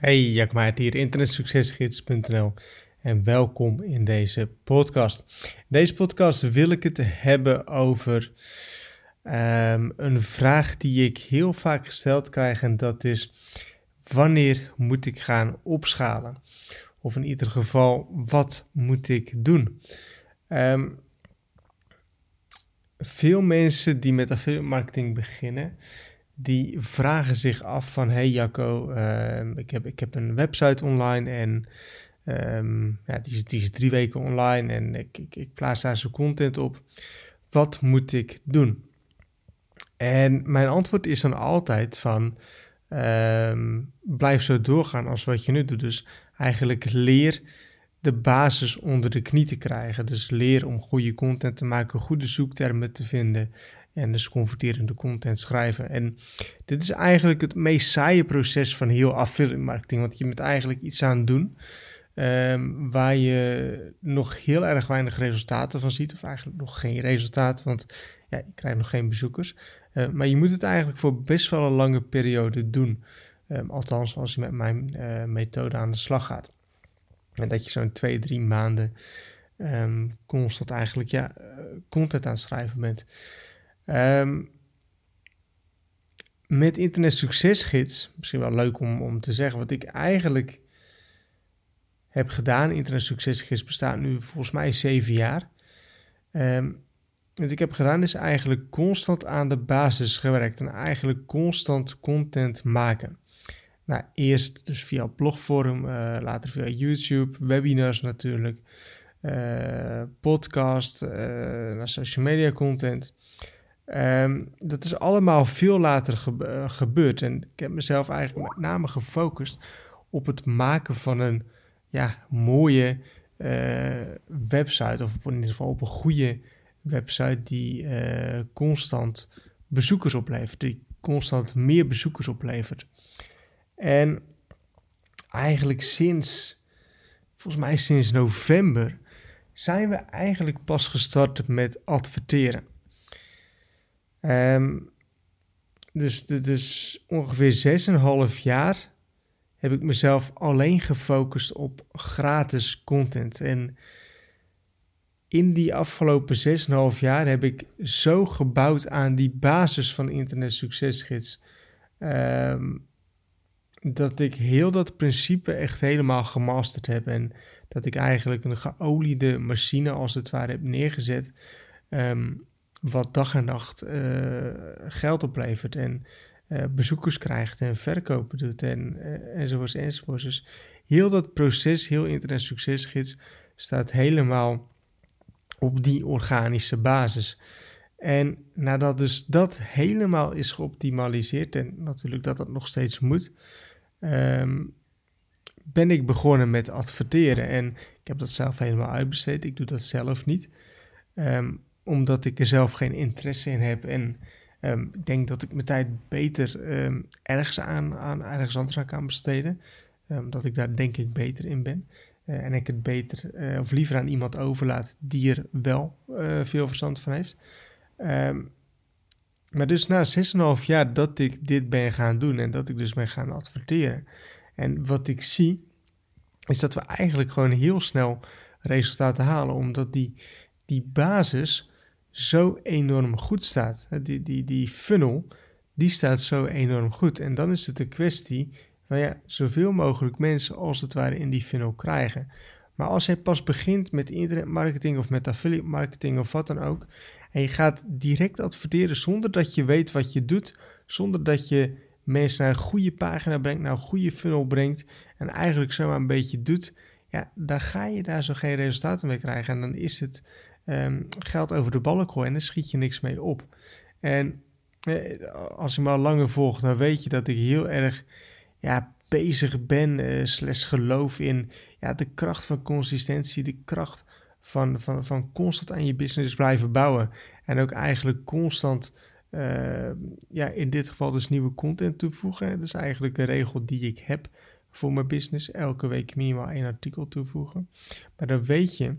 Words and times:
Hey, 0.00 0.20
Jack 0.20 0.78
hier, 0.78 0.94
internetsuccesgids.nl 0.94 2.54
en 3.00 3.24
welkom 3.24 3.82
in 3.82 4.04
deze 4.04 4.50
podcast. 4.64 5.24
In 5.56 5.64
deze 5.68 5.94
podcast 5.94 6.50
wil 6.50 6.70
ik 6.70 6.82
het 6.82 6.98
hebben 7.02 7.66
over 7.66 8.32
um, 9.24 9.92
een 9.96 10.22
vraag 10.22 10.76
die 10.76 11.04
ik 11.04 11.18
heel 11.18 11.52
vaak 11.52 11.86
gesteld 11.86 12.28
krijg 12.28 12.62
en 12.62 12.76
dat 12.76 13.04
is 13.04 13.32
wanneer 14.12 14.72
moet 14.76 15.06
ik 15.06 15.18
gaan 15.18 15.56
opschalen? 15.62 16.42
Of 17.00 17.16
in 17.16 17.24
ieder 17.24 17.50
geval, 17.50 18.08
wat 18.26 18.68
moet 18.72 19.08
ik 19.08 19.32
doen? 19.36 19.80
Um, 20.48 20.98
veel 22.98 23.40
mensen 23.40 24.00
die 24.00 24.12
met 24.12 24.30
affiliate 24.30 24.66
marketing 24.66 25.14
beginnen, 25.14 25.76
die 26.42 26.80
vragen 26.80 27.36
zich 27.36 27.62
af 27.62 27.92
van... 27.92 28.10
Hey 28.10 28.28
Jacco, 28.28 28.92
uh, 28.92 29.56
ik, 29.56 29.70
heb, 29.70 29.86
ik 29.86 30.00
heb 30.00 30.14
een 30.14 30.34
website 30.34 30.84
online 30.84 31.30
en 31.30 31.66
um, 32.24 32.98
ja, 33.06 33.18
die, 33.18 33.34
is, 33.34 33.44
die 33.44 33.60
is 33.60 33.70
drie 33.70 33.90
weken 33.90 34.20
online 34.20 34.72
en 34.72 34.94
ik, 34.94 35.18
ik, 35.18 35.36
ik 35.36 35.54
plaats 35.54 35.82
daar 35.82 35.96
zo 35.96 36.10
content 36.10 36.58
op. 36.58 36.82
Wat 37.50 37.80
moet 37.80 38.12
ik 38.12 38.40
doen? 38.44 38.84
En 39.96 40.42
mijn 40.46 40.68
antwoord 40.68 41.06
is 41.06 41.20
dan 41.20 41.36
altijd 41.36 41.98
van... 41.98 42.38
Um, 42.92 43.92
blijf 44.00 44.42
zo 44.42 44.60
doorgaan 44.60 45.06
als 45.06 45.24
wat 45.24 45.44
je 45.44 45.52
nu 45.52 45.64
doet. 45.64 45.80
Dus 45.80 46.06
eigenlijk 46.36 46.84
leer 46.92 47.40
de 48.00 48.12
basis 48.12 48.76
onder 48.76 49.10
de 49.10 49.20
knie 49.20 49.44
te 49.44 49.56
krijgen. 49.56 50.06
Dus 50.06 50.30
leer 50.30 50.66
om 50.66 50.80
goede 50.80 51.14
content 51.14 51.56
te 51.56 51.64
maken, 51.64 52.00
goede 52.00 52.26
zoektermen 52.26 52.92
te 52.92 53.04
vinden 53.04 53.52
en 53.94 54.12
dus 54.12 54.28
converterende 54.28 54.94
content 54.94 55.40
schrijven. 55.40 55.90
En 55.90 56.16
dit 56.64 56.82
is 56.82 56.90
eigenlijk 56.90 57.40
het 57.40 57.54
meest 57.54 57.90
saaie 57.90 58.24
proces 58.24 58.76
van 58.76 58.88
heel 58.88 59.14
affiliate 59.14 59.60
marketing, 59.60 60.00
want 60.00 60.18
je 60.18 60.24
bent 60.24 60.40
eigenlijk 60.40 60.80
iets 60.80 61.02
aan 61.02 61.24
doen 61.24 61.56
um, 62.14 62.90
waar 62.90 63.16
je 63.16 63.92
nog 64.00 64.44
heel 64.44 64.66
erg 64.66 64.86
weinig 64.86 65.18
resultaten 65.18 65.80
van 65.80 65.90
ziet, 65.90 66.12
of 66.12 66.22
eigenlijk 66.22 66.56
nog 66.56 66.80
geen 66.80 67.00
resultaten, 67.00 67.64
want 67.64 67.86
ja, 68.28 68.38
je 68.38 68.52
krijgt 68.54 68.78
nog 68.78 68.90
geen 68.90 69.08
bezoekers. 69.08 69.54
Uh, 69.94 70.08
maar 70.08 70.26
je 70.26 70.36
moet 70.36 70.50
het 70.50 70.62
eigenlijk 70.62 70.98
voor 70.98 71.22
best 71.22 71.50
wel 71.50 71.66
een 71.66 71.72
lange 71.72 72.00
periode 72.00 72.70
doen. 72.70 73.02
Um, 73.48 73.70
althans, 73.70 74.16
als 74.16 74.34
je 74.34 74.40
met 74.40 74.50
mijn 74.50 74.94
uh, 74.96 75.24
methode 75.24 75.76
aan 75.76 75.90
de 75.90 75.96
slag 75.96 76.26
gaat. 76.26 76.52
En 77.34 77.48
dat 77.48 77.64
je 77.64 77.70
zo'n 77.70 77.92
twee, 77.92 78.18
drie 78.18 78.40
maanden 78.40 78.94
um, 79.58 80.16
constant 80.26 80.70
eigenlijk 80.70 81.08
ja, 81.08 81.30
uh, 81.38 81.44
content 81.88 82.26
aan 82.26 82.38
schrijven 82.38 82.80
bent. 82.80 83.04
Um, 83.86 84.50
met 86.46 86.78
Internet 86.78 87.12
Succesgids, 87.12 88.12
misschien 88.16 88.40
wel 88.40 88.54
leuk 88.54 88.80
om, 88.80 89.02
om 89.02 89.20
te 89.20 89.32
zeggen, 89.32 89.58
wat 89.58 89.70
ik 89.70 89.84
eigenlijk 89.84 90.58
heb 92.08 92.28
gedaan. 92.28 92.72
Internet 92.72 93.02
Succesgids 93.02 93.64
bestaat 93.64 93.98
nu 93.98 94.20
volgens 94.20 94.50
mij 94.50 94.72
zeven 94.72 95.12
jaar. 95.12 95.48
Um, 96.32 96.82
wat 97.34 97.50
ik 97.50 97.58
heb 97.58 97.72
gedaan 97.72 98.02
is 98.02 98.14
eigenlijk 98.14 98.70
constant 98.70 99.26
aan 99.26 99.48
de 99.48 99.56
basis 99.56 100.16
gewerkt 100.16 100.60
en 100.60 100.68
eigenlijk 100.68 101.26
constant 101.26 102.00
content 102.00 102.64
maken. 102.64 103.18
Nou, 103.84 104.02
eerst 104.14 104.66
dus 104.66 104.84
via 104.84 105.06
blogvorm, 105.06 105.84
uh, 105.84 106.16
later 106.20 106.50
via 106.50 106.66
YouTube, 106.66 107.38
webinars 107.40 108.00
natuurlijk, 108.00 108.60
uh, 109.22 110.02
podcast, 110.20 111.02
uh, 111.02 111.80
social 111.84 112.24
media 112.24 112.52
content. 112.52 113.14
Um, 113.96 114.48
dat 114.58 114.84
is 114.84 114.98
allemaal 114.98 115.44
veel 115.44 115.78
later 115.78 116.16
ge 116.16 116.64
gebeurd. 116.68 117.22
En 117.22 117.42
ik 117.42 117.60
heb 117.60 117.70
mezelf 117.70 118.08
eigenlijk 118.08 118.48
met 118.48 118.58
name 118.58 118.88
gefocust 118.88 119.58
op 120.10 120.26
het 120.26 120.44
maken 120.44 120.94
van 120.94 121.20
een 121.20 121.42
ja, 121.88 122.26
mooie 122.28 122.98
website. 124.48 125.04
Of 125.04 125.14
in 125.24 125.34
ieder 125.34 125.50
geval 125.50 125.68
op 125.68 125.80
een 125.80 125.86
goede 125.86 126.40
website 126.80 127.42
die 127.42 127.86
constant 128.52 129.28
bezoekers 129.66 130.14
oplevert. 130.14 130.60
Die 130.60 130.82
constant 131.00 131.54
meer 131.54 131.86
bezoekers 131.86 132.28
oplevert. 132.28 132.86
En 133.76 134.22
eigenlijk 135.30 135.82
sinds, 135.82 136.60
volgens 137.36 137.62
mij 137.62 137.76
sinds 137.76 138.12
november, 138.12 138.98
zijn 139.52 139.88
we 139.88 139.94
eigenlijk 139.94 140.64
pas 140.64 140.86
gestart 140.86 141.46
met 141.48 141.86
adverteren. 141.86 142.64
Um, 144.20 144.90
dus, 145.92 146.26
dus 146.26 147.04
ongeveer 147.08 147.80
6,5 148.30 148.42
jaar 148.42 148.90
heb 149.56 149.72
ik 149.72 149.82
mezelf 149.82 150.30
alleen 150.34 150.80
gefocust 150.80 151.52
op 151.52 151.86
gratis 151.92 152.84
content. 152.84 153.40
En 153.40 153.76
in 155.28 155.52
die 155.52 155.74
afgelopen 155.74 156.58
6,5 156.92 156.98
jaar 156.98 157.26
heb 157.26 157.44
ik 157.44 157.64
zo 157.82 158.26
gebouwd 158.26 158.88
aan 158.88 159.14
die 159.14 159.30
basis 159.30 159.94
van 159.94 160.08
Internet 160.08 160.52
Succesgids. 160.52 161.40
Um, 161.98 162.88
dat 163.80 164.20
ik 164.20 164.34
heel 164.34 164.70
dat 164.70 164.96
principe 164.96 165.52
echt 165.52 165.80
helemaal 165.80 166.24
gemasterd 166.24 166.86
heb. 166.86 167.06
En 167.06 167.32
dat 167.68 167.84
ik 167.84 167.96
eigenlijk 167.96 168.44
een 168.44 168.56
geoliede 168.56 169.38
machine 169.38 169.90
als 169.90 170.14
het 170.14 170.30
ware 170.30 170.52
heb 170.52 170.62
neergezet. 170.62 171.32
Um, 171.88 172.48
wat 172.80 173.14
dag 173.14 173.34
en 173.34 173.44
nacht 173.44 173.84
uh, 173.84 174.50
geld 174.88 175.22
oplevert 175.22 175.76
en 175.76 176.06
uh, 176.48 176.64
bezoekers 176.70 177.18
krijgt 177.18 177.60
en 177.60 177.76
verkopen 177.76 178.38
doet 178.38 178.62
en, 178.62 178.96
uh, 178.96 179.40
enzovoorts 179.40 179.74
enzovoorts. 179.74 180.24
Dus 180.24 180.46
heel 180.86 181.10
dat 181.10 181.32
proces, 181.32 181.88
heel 181.88 182.04
internet 182.04 182.40
succesgids, 182.40 183.18
staat 183.56 183.92
helemaal 183.92 184.68
op 185.58 185.82
die 185.82 186.06
organische 186.06 186.76
basis. 186.76 187.38
En 187.98 188.44
nadat 188.54 188.98
dus 188.98 189.26
dat 189.26 189.58
helemaal 189.62 190.32
is 190.32 190.52
geoptimaliseerd 190.52 191.56
en 191.56 191.74
natuurlijk 191.76 192.22
dat 192.22 192.36
dat 192.36 192.48
nog 192.48 192.66
steeds 192.66 192.98
moet, 192.98 193.32
um, 194.00 194.74
ben 195.62 195.90
ik 195.90 196.06
begonnen 196.06 196.50
met 196.50 196.68
adverteren. 196.68 197.48
En 197.48 197.66
ik 198.00 198.08
heb 198.08 198.18
dat 198.18 198.28
zelf 198.28 198.58
helemaal 198.58 198.90
uitbesteed. 198.90 199.44
Ik 199.44 199.56
doe 199.56 199.66
dat 199.66 199.82
zelf 199.82 200.26
niet. 200.26 200.48
Um, 201.14 201.62
omdat 201.90 202.24
ik 202.24 202.38
er 202.38 202.46
zelf 202.46 202.72
geen 202.72 202.92
interesse 202.92 203.50
in 203.50 203.60
heb. 203.60 203.84
En 203.84 204.16
ik 204.92 205.06
denk 205.06 205.28
dat 205.28 205.42
ik 205.42 205.52
mijn 205.52 205.66
tijd 205.66 206.08
beter 206.08 206.60
ergens, 207.22 207.60
aan, 207.60 207.94
aan, 207.94 208.24
ergens 208.24 208.56
anders 208.56 208.78
aan 208.78 208.86
kan 208.86 209.06
besteden. 209.06 209.60
dat 210.30 210.44
ik 210.44 210.54
daar 210.54 210.76
denk 210.76 210.96
ik 210.96 211.12
beter 211.12 211.44
in 211.44 211.62
ben. 211.62 211.86
Uh, 212.30 212.44
en 212.44 212.52
ik 212.52 212.66
het 212.66 212.82
beter 212.82 213.30
uh, 213.34 213.60
of 213.60 213.70
liever 213.70 213.96
aan 213.96 214.06
iemand 214.06 214.36
overlaat 214.36 214.96
die 214.98 215.30
er 215.30 215.46
wel 215.50 215.96
uh, 216.08 216.44
veel 216.44 216.66
verstand 216.66 217.00
van 217.00 217.12
heeft. 217.12 217.36
Maar 219.50 219.66
dus 219.66 219.86
na 219.86 220.04
6,5 220.58 220.64
jaar 220.64 220.94
dat 220.94 221.18
ik 221.18 221.46
dit 221.46 221.70
ben 221.70 221.92
gaan 221.92 222.18
doen 222.18 222.38
en 222.38 222.50
dat 222.50 222.68
ik 222.68 222.78
dus 222.78 222.92
ben 222.92 223.08
gaan 223.08 223.32
adverteren. 223.32 224.06
En 224.54 224.86
wat 224.86 225.08
ik 225.08 225.22
zie, 225.22 225.64
is 226.46 226.58
dat 226.58 226.74
we 226.74 226.80
eigenlijk 226.80 227.32
gewoon 227.32 227.50
heel 227.50 227.80
snel 227.80 228.20
resultaten 228.60 229.24
halen, 229.24 229.54
omdat 229.54 229.92
die, 229.92 230.14
die 230.64 230.82
basis 230.92 231.69
zo 232.10 232.58
enorm 232.62 233.18
goed 233.18 233.44
staat. 233.44 233.88
Die, 234.02 234.22
die, 234.22 234.44
die 234.44 234.68
funnel, 234.68 235.26
die 235.74 235.90
staat 235.90 236.20
zo 236.20 236.44
enorm 236.44 236.92
goed. 236.92 237.18
En 237.18 237.34
dan 237.34 237.50
is 237.50 237.66
het 237.66 237.78
een 237.78 237.88
kwestie 237.88 238.52
van 238.86 238.98
ja, 238.98 239.20
zoveel 239.26 239.72
mogelijk 239.72 240.18
mensen 240.18 240.56
als 240.56 240.80
het 240.80 240.92
ware 240.92 241.18
in 241.18 241.30
die 241.30 241.42
funnel 241.42 241.72
krijgen. 241.72 242.30
Maar 242.74 242.88
als 242.88 243.06
jij 243.06 243.16
pas 243.16 243.42
begint 243.42 243.92
met 243.92 244.10
internetmarketing 244.10 244.98
of 244.98 245.10
met 245.10 245.28
affiliate 245.28 245.66
marketing 245.66 246.18
of 246.18 246.32
wat 246.32 246.46
dan 246.46 246.58
ook, 246.58 246.86
en 247.30 247.40
je 247.40 247.48
gaat 247.48 247.84
direct 247.86 248.40
adverteren 248.40 248.96
zonder 248.96 249.30
dat 249.30 249.54
je 249.54 249.64
weet 249.64 249.92
wat 249.92 250.12
je 250.12 250.24
doet, 250.24 250.58
zonder 250.86 251.24
dat 251.24 251.48
je 251.48 251.76
mensen 252.04 252.44
naar 252.44 252.54
een 252.54 252.60
goede 252.60 252.92
pagina 252.92 253.38
brengt, 253.38 253.62
naar 253.62 253.72
een 253.72 253.78
goede 253.78 254.12
funnel 254.12 254.44
brengt 254.44 254.84
en 255.16 255.28
eigenlijk 255.28 255.72
zomaar 255.72 255.96
een 255.96 256.06
beetje 256.06 256.42
doet, 256.42 256.74
ja, 257.08 257.30
dan 257.34 257.60
ga 257.60 257.84
je 257.86 258.02
daar 258.02 258.24
zo 258.24 258.34
geen 258.34 258.54
resultaten 258.54 259.08
mee 259.08 259.18
krijgen. 259.18 259.54
En 259.54 259.60
dan 259.60 259.74
is 259.74 260.00
het 260.00 260.22
um, 260.66 261.06
geld 261.18 261.52
over 261.52 261.70
de 261.70 261.80
balk 261.80 262.12
gooien 262.12 262.26
en 262.26 262.32
dan 262.32 262.42
schiet 262.42 262.70
je 262.70 262.76
niks 262.76 263.00
mee 263.00 263.22
op. 263.22 263.56
En 264.00 264.42
eh, 264.80 265.32
als 265.34 265.74
je 265.74 265.82
me 265.82 265.90
al 265.90 265.98
langer 265.98 266.28
volgt, 266.28 266.62
dan 266.62 266.76
weet 266.76 267.02
je 267.02 267.08
dat 267.08 267.28
ik 267.28 267.36
heel 267.36 267.68
erg 267.68 268.04
ja, 268.58 268.94
bezig 269.08 269.66
ben, 269.66 269.98
uh, 269.98 270.24
slash 270.24 270.66
geloof 270.66 271.18
in 271.18 271.50
ja, 271.80 271.94
de 271.94 272.04
kracht 272.04 272.46
van 272.46 272.62
consistentie, 272.62 273.42
de 273.42 273.56
kracht 273.64 274.04
van, 274.40 274.80
van, 274.80 275.04
van 275.04 275.32
constant 275.32 275.72
aan 275.72 275.86
je 275.86 275.94
business 275.94 276.34
blijven 276.34 276.72
bouwen. 276.72 277.10
En 277.44 277.58
ook 277.58 277.70
eigenlijk 277.70 278.24
constant, 278.24 278.92
uh, 279.30 279.90
ja, 280.28 280.48
in 280.48 280.70
dit 280.70 280.88
geval 280.88 281.10
dus 281.10 281.28
nieuwe 281.28 281.54
content 281.54 281.98
toevoegen. 281.98 282.50
Dat 282.50 282.66
is 282.66 282.74
eigenlijk 282.74 283.18
een 283.18 283.24
regel 283.24 283.66
die 283.66 283.80
ik 283.80 283.98
heb 283.98 284.28
voor 284.70 284.92
mijn 284.92 285.06
business. 285.06 285.50
Elke 285.50 285.86
week 285.86 286.16
minimaal 286.16 286.50
één 286.50 286.66
artikel 286.66 287.08
toevoegen. 287.08 287.68
Maar 288.16 288.26
dan 288.26 288.44
weet 288.44 288.76
je 288.76 288.94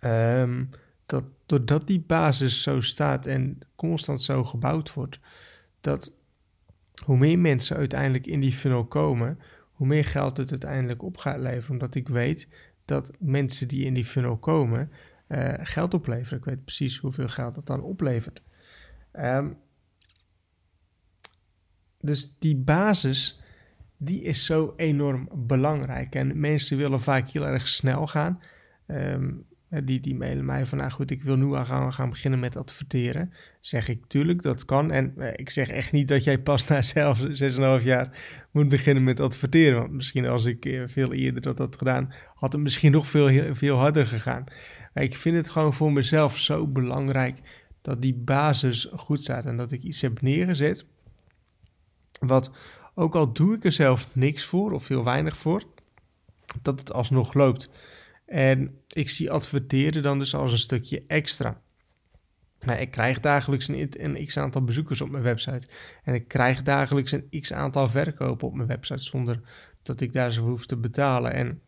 um, 0.00 0.70
dat 1.06 1.24
doordat 1.46 1.86
die 1.86 2.00
basis 2.00 2.62
zo 2.62 2.80
staat 2.80 3.26
en 3.26 3.58
constant 3.76 4.22
zo 4.22 4.44
gebouwd 4.44 4.92
wordt, 4.92 5.20
dat 5.80 6.12
hoe 7.04 7.18
meer 7.18 7.38
mensen 7.38 7.76
uiteindelijk 7.76 8.26
in 8.26 8.40
die 8.40 8.52
funnel 8.52 8.84
komen, 8.84 9.38
hoe 9.72 9.86
meer 9.86 10.04
geld 10.04 10.36
het 10.36 10.50
uiteindelijk 10.50 11.02
op 11.02 11.16
gaat 11.16 11.38
leveren. 11.38 11.70
Omdat 11.70 11.94
ik 11.94 12.08
weet 12.08 12.48
dat 12.84 13.12
mensen 13.18 13.68
die 13.68 13.84
in 13.84 13.94
die 13.94 14.04
funnel 14.04 14.36
komen, 14.36 14.92
uh, 15.28 15.54
geld 15.58 15.94
opleveren. 15.94 16.38
Ik 16.38 16.44
weet 16.44 16.64
precies 16.64 16.98
hoeveel 16.98 17.28
geld 17.28 17.54
dat 17.54 17.66
dan 17.66 17.82
oplevert. 17.82 18.42
Um, 19.12 19.56
dus 22.00 22.34
die 22.38 22.56
basis, 22.56 23.40
die 23.96 24.22
is 24.22 24.44
zo 24.44 24.72
enorm 24.76 25.28
belangrijk. 25.32 26.14
En 26.14 26.40
mensen 26.40 26.76
willen 26.76 27.00
vaak 27.00 27.28
heel 27.28 27.46
erg 27.46 27.68
snel 27.68 28.06
gaan. 28.06 28.42
Um, 28.86 29.46
die, 29.68 30.00
die 30.00 30.14
mailen 30.14 30.44
mij 30.44 30.66
van, 30.66 30.78
nou 30.78 30.90
goed, 30.90 31.10
ik 31.10 31.22
wil 31.22 31.36
nu 31.36 31.54
gaan, 31.54 31.92
gaan 31.92 32.10
beginnen 32.10 32.40
met 32.40 32.56
adverteren. 32.56 33.32
Zeg 33.60 33.88
ik, 33.88 34.06
tuurlijk, 34.06 34.42
dat 34.42 34.64
kan. 34.64 34.90
En 34.90 35.12
eh, 35.16 35.32
ik 35.36 35.50
zeg 35.50 35.68
echt 35.68 35.92
niet 35.92 36.08
dat 36.08 36.24
jij 36.24 36.38
pas 36.38 36.64
na 36.66 36.82
zelf 36.82 37.20
6,5 37.78 37.84
jaar 37.84 38.18
moet 38.50 38.68
beginnen 38.68 39.04
met 39.04 39.20
adverteren. 39.20 39.78
Want 39.78 39.92
misschien 39.92 40.26
als 40.26 40.44
ik 40.44 40.64
eh, 40.64 40.82
veel 40.86 41.12
eerder 41.12 41.42
dat 41.42 41.58
had 41.58 41.76
gedaan, 41.76 42.12
had 42.34 42.52
het 42.52 42.62
misschien 42.62 42.92
nog 42.92 43.06
veel, 43.06 43.54
veel 43.54 43.76
harder 43.76 44.06
gegaan. 44.06 44.44
Maar 44.94 45.02
ik 45.02 45.16
vind 45.16 45.36
het 45.36 45.48
gewoon 45.48 45.74
voor 45.74 45.92
mezelf 45.92 46.38
zo 46.38 46.66
belangrijk 46.66 47.38
dat 47.82 48.02
die 48.02 48.14
basis 48.14 48.88
goed 48.96 49.22
staat. 49.22 49.44
En 49.44 49.56
dat 49.56 49.72
ik 49.72 49.82
iets 49.82 50.00
heb 50.00 50.20
neergezet 50.20 50.86
wat, 52.20 52.50
ook 52.94 53.14
al 53.14 53.32
doe 53.32 53.54
ik 53.54 53.64
er 53.64 53.72
zelf 53.72 54.08
niks 54.12 54.44
voor 54.44 54.72
of 54.72 54.84
veel 54.84 55.04
weinig 55.04 55.36
voor, 55.36 55.62
dat 56.62 56.80
het 56.80 56.92
alsnog 56.92 57.34
loopt. 57.34 57.70
En 58.28 58.80
ik 58.88 59.08
zie 59.08 59.30
adverteren 59.30 60.02
dan 60.02 60.18
dus 60.18 60.34
als 60.34 60.52
een 60.52 60.58
stukje 60.58 61.04
extra. 61.06 61.60
Nou, 62.58 62.80
ik 62.80 62.90
krijg 62.90 63.20
dagelijks 63.20 63.68
een, 63.68 63.88
een 63.90 64.26
x 64.26 64.36
aantal 64.36 64.64
bezoekers 64.64 65.00
op 65.00 65.10
mijn 65.10 65.22
website. 65.22 65.68
En 66.02 66.14
ik 66.14 66.28
krijg 66.28 66.62
dagelijks 66.62 67.12
een 67.12 67.40
x 67.40 67.52
aantal 67.52 67.88
verkopen 67.88 68.48
op 68.48 68.54
mijn 68.54 68.68
website 68.68 69.02
zonder 69.02 69.40
dat 69.82 70.00
ik 70.00 70.12
daar 70.12 70.32
zo 70.32 70.42
hoef 70.42 70.66
te 70.66 70.76
betalen. 70.76 71.32
En 71.32 71.62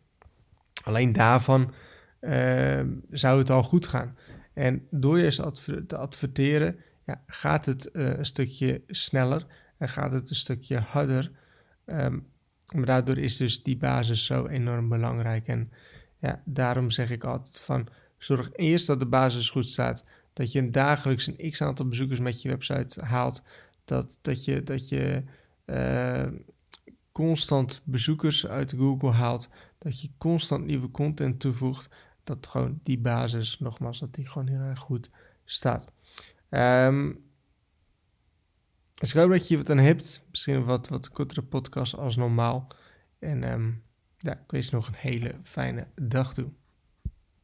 alleen 0.83 1.13
daarvan 1.13 1.73
uh, 2.21 2.81
zou 3.09 3.39
het 3.39 3.49
al 3.49 3.63
goed 3.63 3.87
gaan. 3.87 4.17
En 4.53 4.87
door 4.89 5.19
je 5.19 5.51
te 5.87 5.97
adverteren 5.97 6.79
ja, 7.05 7.23
gaat 7.27 7.65
het 7.65 7.89
uh, 7.93 8.17
een 8.17 8.25
stukje 8.25 8.81
sneller 8.87 9.45
en 9.77 9.89
gaat 9.89 10.11
het 10.11 10.29
een 10.29 10.35
stukje 10.35 10.77
harder. 10.77 11.31
Um, 11.85 12.29
maar 12.75 12.85
daardoor 12.85 13.17
is 13.17 13.37
dus 13.37 13.63
die 13.63 13.77
basis 13.77 14.25
zo 14.25 14.47
enorm 14.47 14.89
belangrijk. 14.89 15.47
En 15.47 15.71
ja, 16.21 16.41
daarom 16.45 16.91
zeg 16.91 17.09
ik 17.09 17.23
altijd 17.23 17.59
van 17.59 17.87
zorg 18.17 18.49
eerst 18.53 18.87
dat 18.87 18.99
de 18.99 19.05
basis 19.05 19.49
goed 19.49 19.67
staat. 19.67 20.05
Dat 20.33 20.51
je 20.51 20.69
dagelijks 20.69 21.27
een 21.27 21.51
x 21.51 21.61
aantal 21.61 21.87
bezoekers 21.87 22.19
met 22.19 22.41
je 22.41 22.49
website 22.49 23.01
haalt. 23.01 23.41
Dat, 23.85 24.17
dat 24.21 24.45
je, 24.45 24.63
dat 24.63 24.89
je 24.89 25.23
uh, 25.65 26.27
constant 27.11 27.81
bezoekers 27.83 28.47
uit 28.47 28.73
Google 28.77 29.11
haalt. 29.11 29.49
Dat 29.77 30.01
je 30.01 30.09
constant 30.17 30.65
nieuwe 30.65 30.91
content 30.91 31.39
toevoegt. 31.39 31.89
Dat 32.23 32.47
gewoon 32.47 32.79
die 32.83 32.99
basis, 32.99 33.59
nogmaals, 33.59 33.99
dat 33.99 34.13
die 34.13 34.27
gewoon 34.27 34.47
heel 34.47 34.59
erg 34.59 34.79
goed 34.79 35.09
staat. 35.45 35.91
Um, 36.49 37.23
ik 38.99 39.11
hoop 39.11 39.29
dat 39.29 39.47
je 39.47 39.57
wat 39.57 39.69
aan 39.69 39.77
hebt. 39.77 40.23
Misschien 40.29 40.63
wat, 40.65 40.87
wat 40.87 41.09
kortere 41.09 41.41
podcast 41.41 41.97
als 41.97 42.15
normaal. 42.15 42.67
En 43.19 43.51
um, 43.51 43.83
ja, 44.21 44.33
ik 44.33 44.51
wens 44.51 44.69
nog 44.69 44.87
een 44.87 44.95
hele 44.97 45.35
fijne 45.43 45.87
dag 45.95 46.33
toe. 46.33 46.49